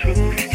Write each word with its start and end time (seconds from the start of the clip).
truth. 0.00 0.49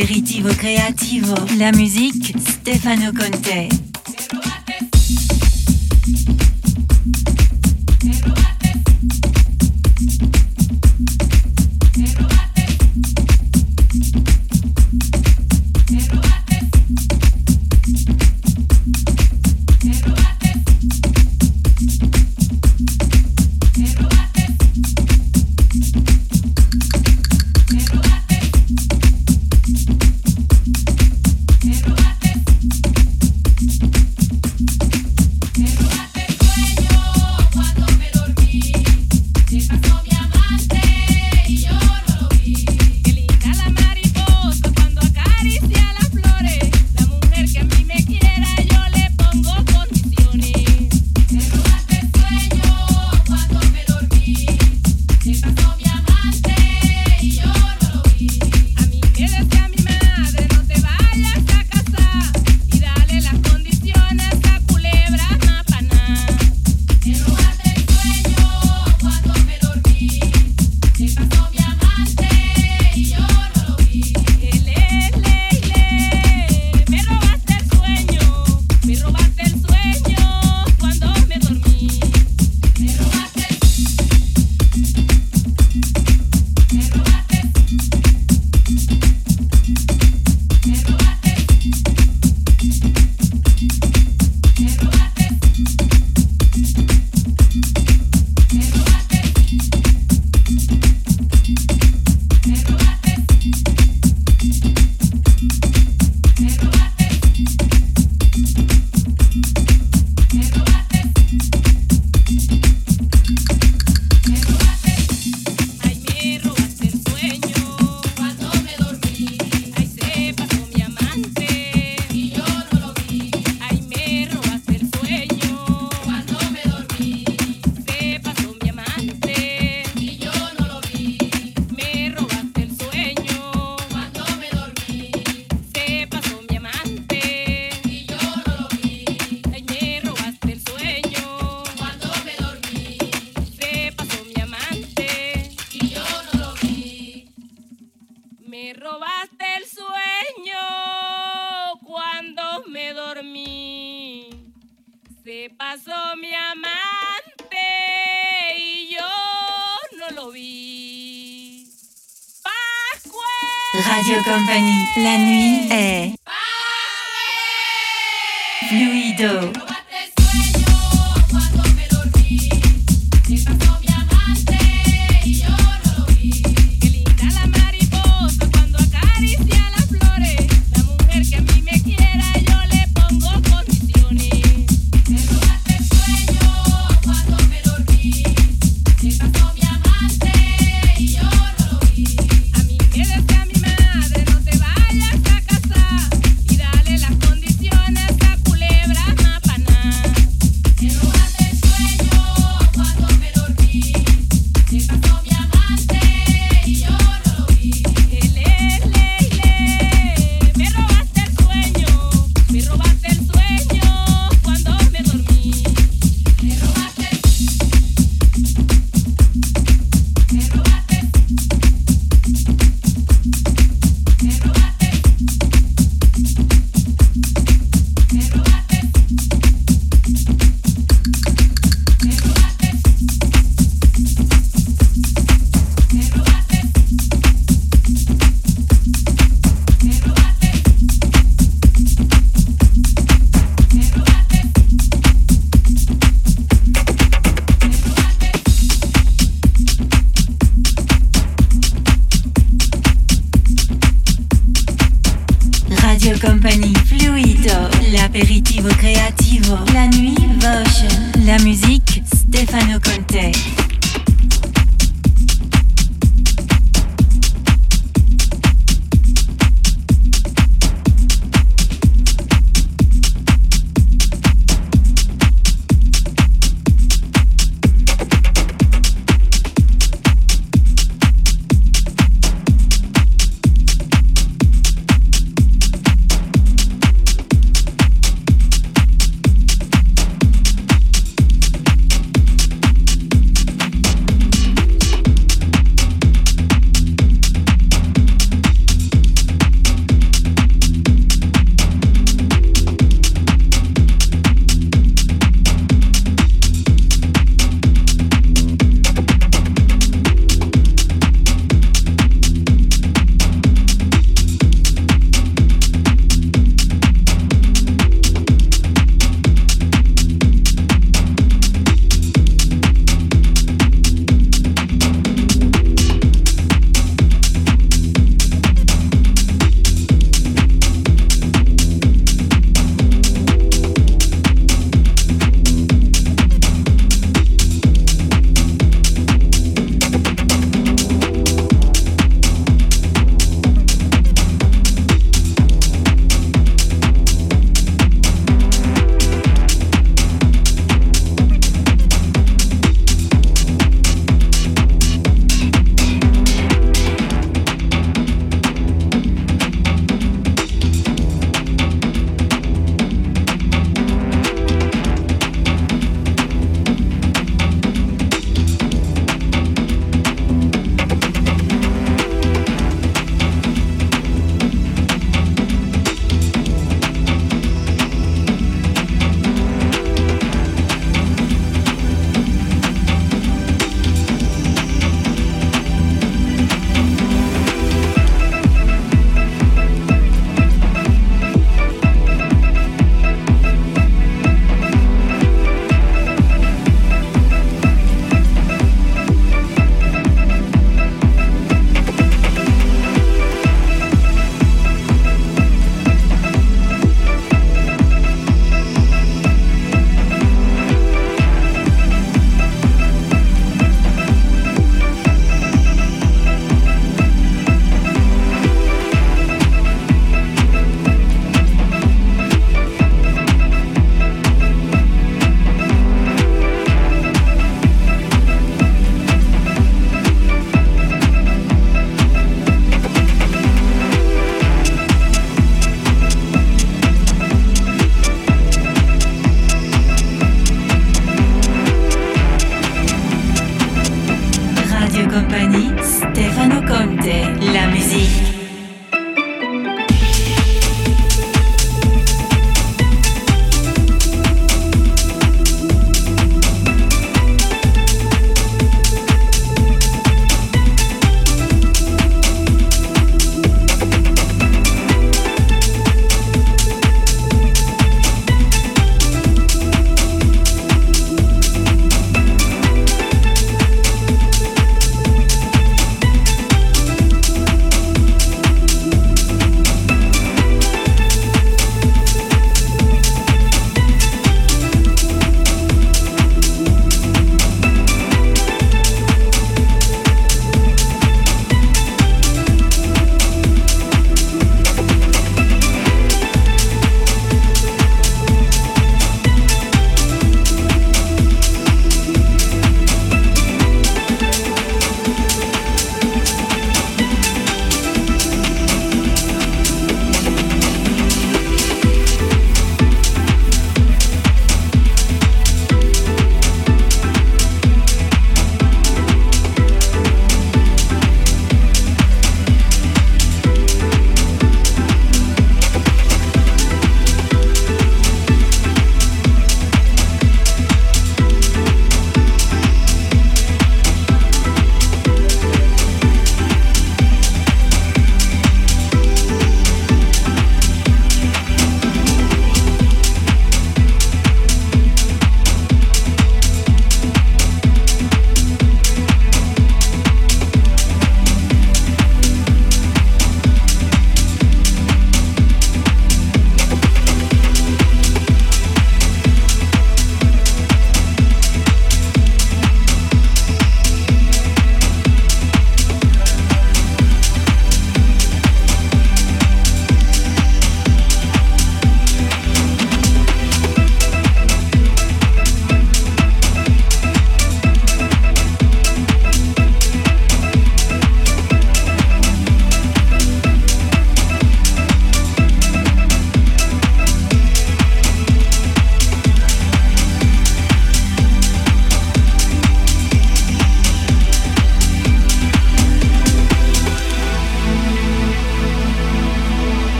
L'aperitivo 0.00 0.48
creativo, 0.54 1.34
la 1.58 1.70
musique 1.72 2.32
Stefano 2.38 3.12
Conte. 3.12 3.79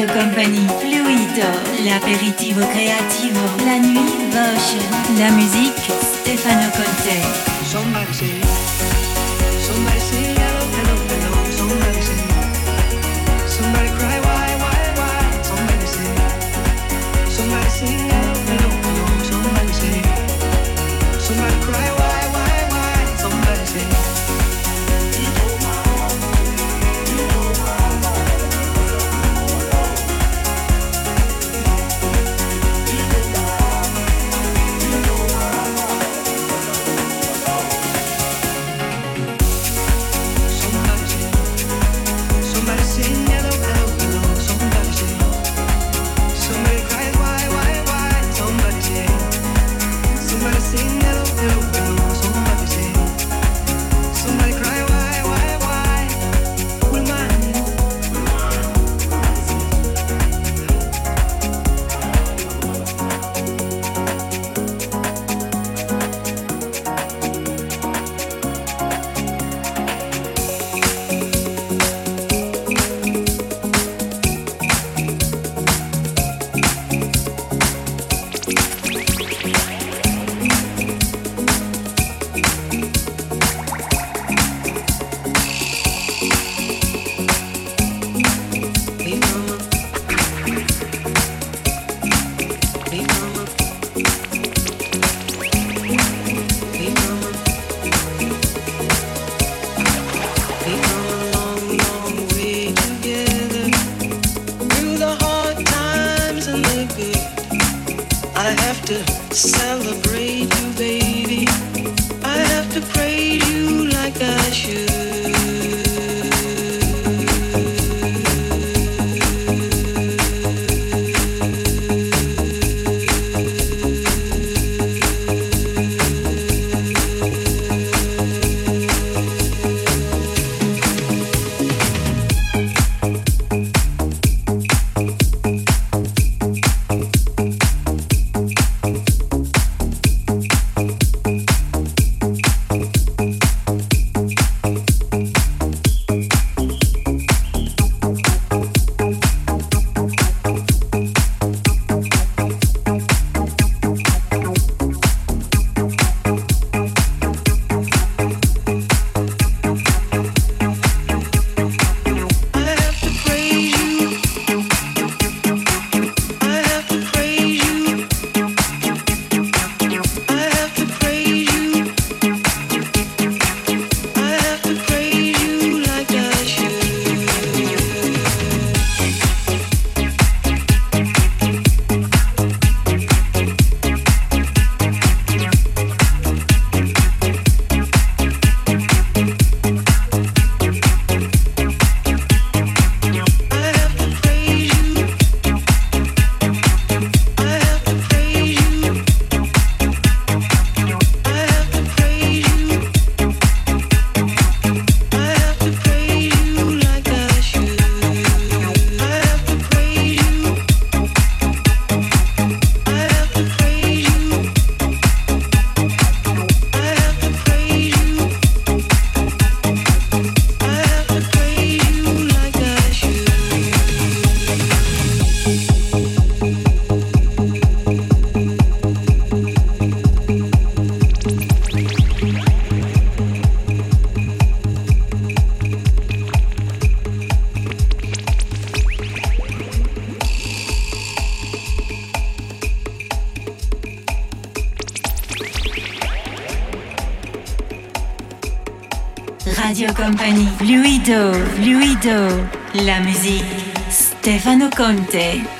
Radio 0.00 0.14
Company, 0.14 0.66
Fluido, 0.78 1.46
l'apéritivo 1.84 2.66
creativo, 2.68 3.38
la 3.66 3.76
nuit 3.76 4.32
Bosch, 4.32 5.18
la 5.18 5.30
musique 5.30 5.92
Stefano 6.00 6.70
Conte. 6.70 8.39
Fluido, 251.10 251.32
fluido. 251.56 252.48
La 252.84 253.00
musique. 253.00 253.44
Stefano 253.90 254.70
Conte. 254.70 255.59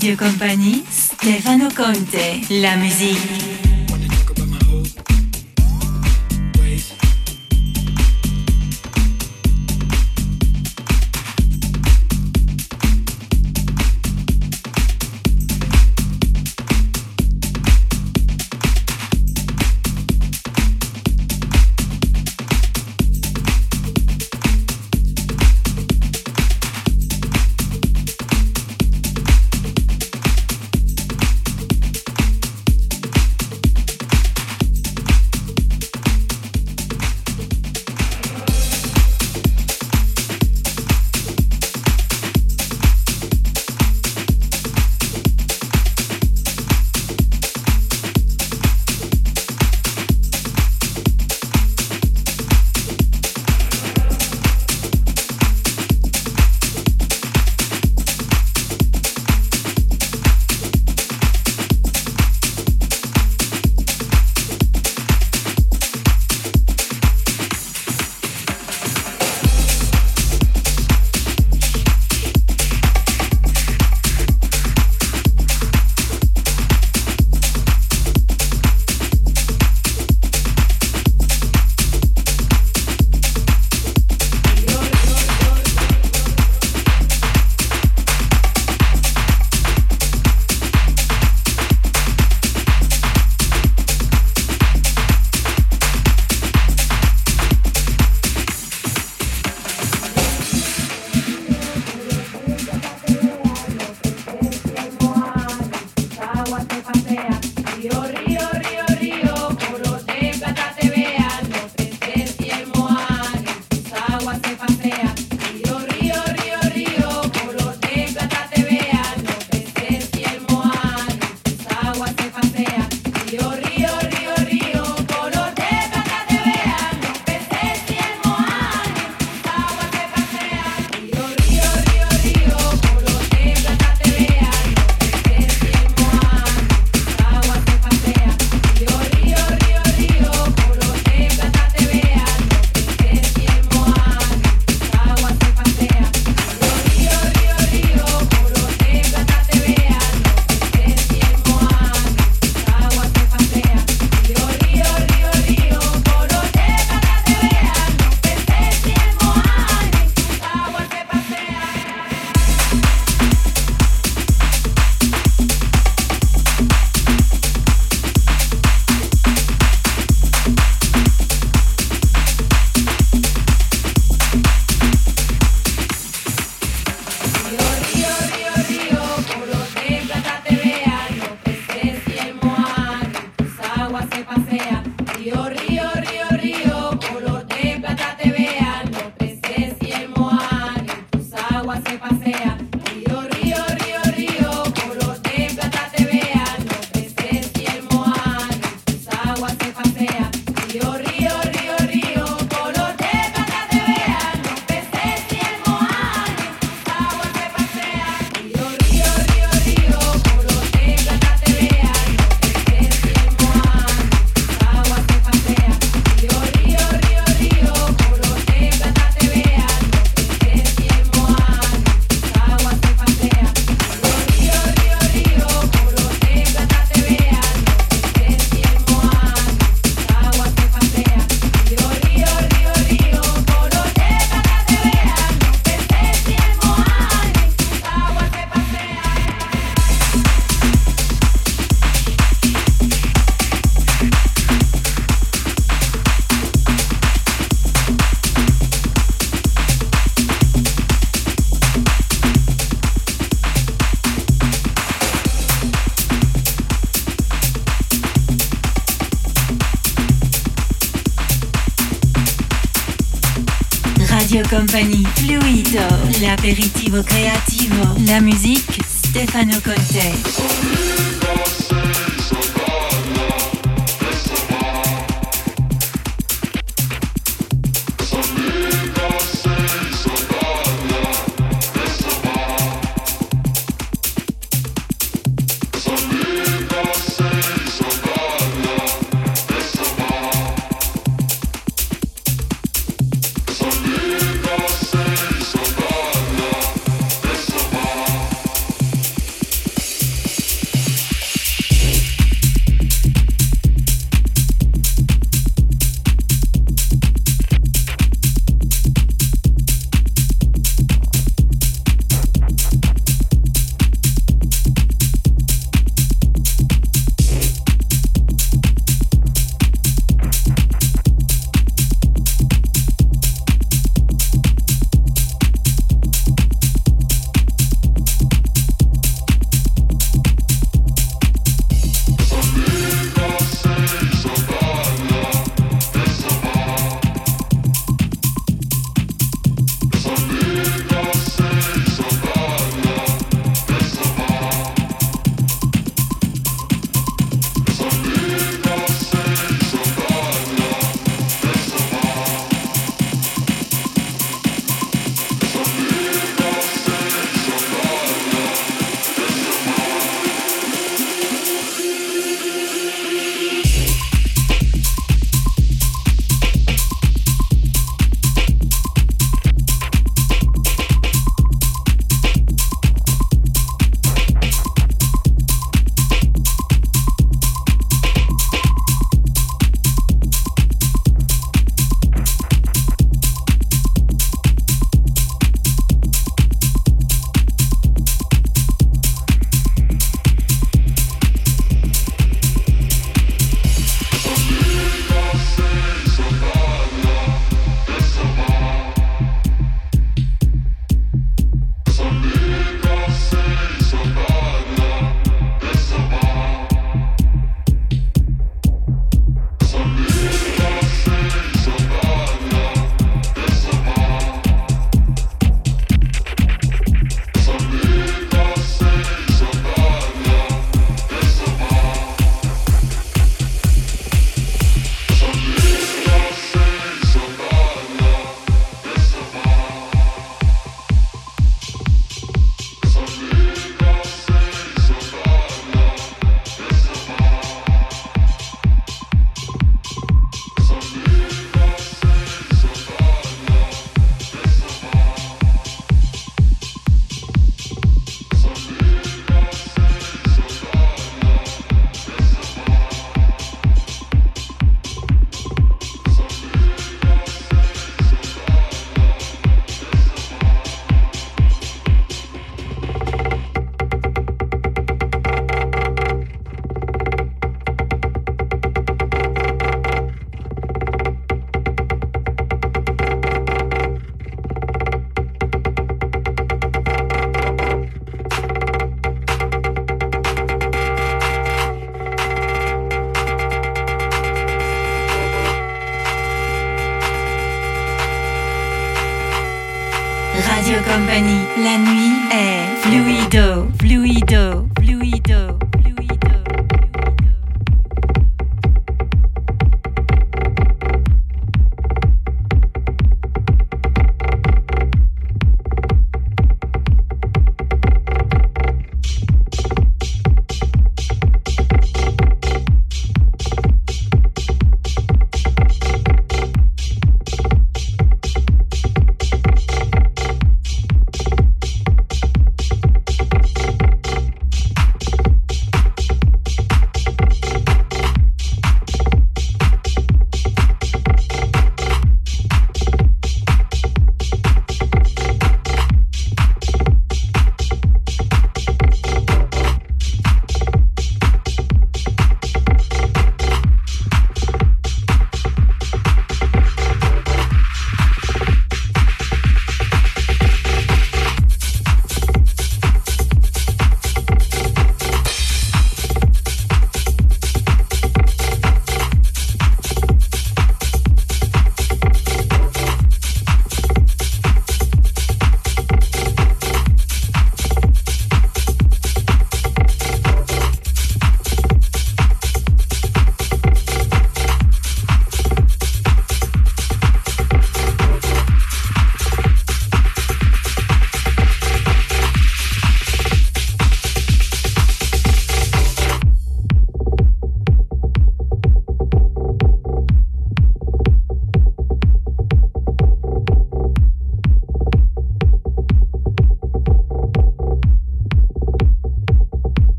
Radio 0.00 0.16
Compagnie, 0.16 0.82
Stefano 0.88 1.68
Conte, 1.74 2.40
la 2.48 2.74
musique. 2.76 3.59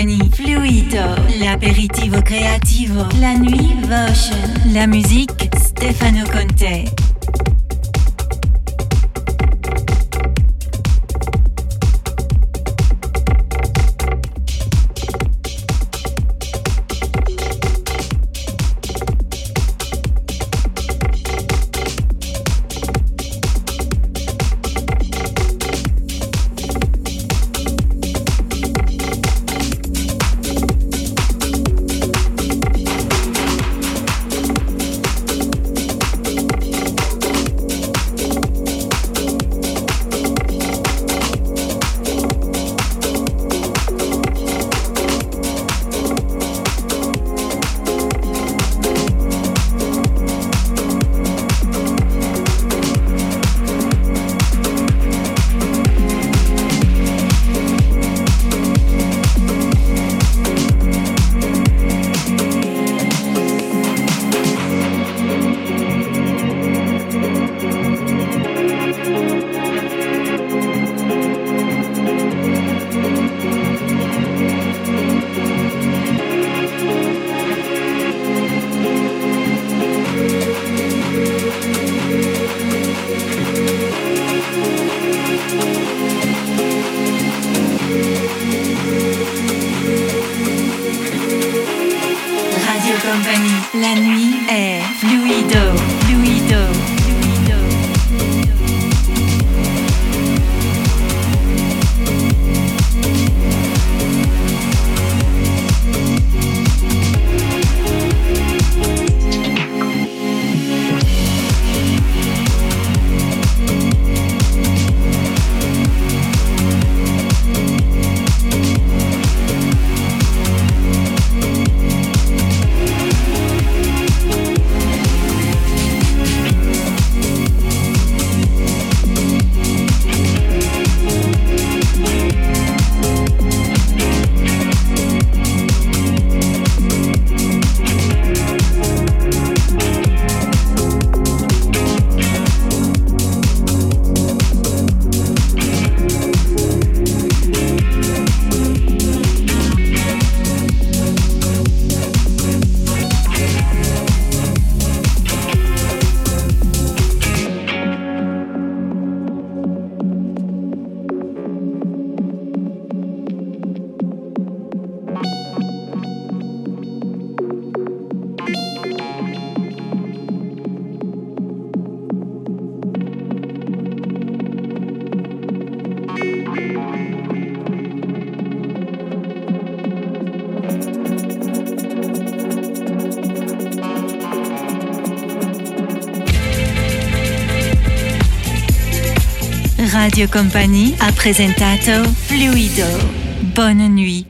Fluido, 0.00 1.14
l'aperitivo 1.40 2.22
creativo, 2.22 3.06
la 3.18 3.34
nuit 3.34 3.86
Votion, 3.86 4.72
la 4.72 4.86
musique 4.86 5.50
Stefano 5.58 6.24
Conte. 6.30 7.09
Company 190.28 190.94
ha 190.98 191.12
presentato 191.12 192.02
Fluido. 192.26 192.86
Bonne 193.54 193.88
nuit. 193.88 194.26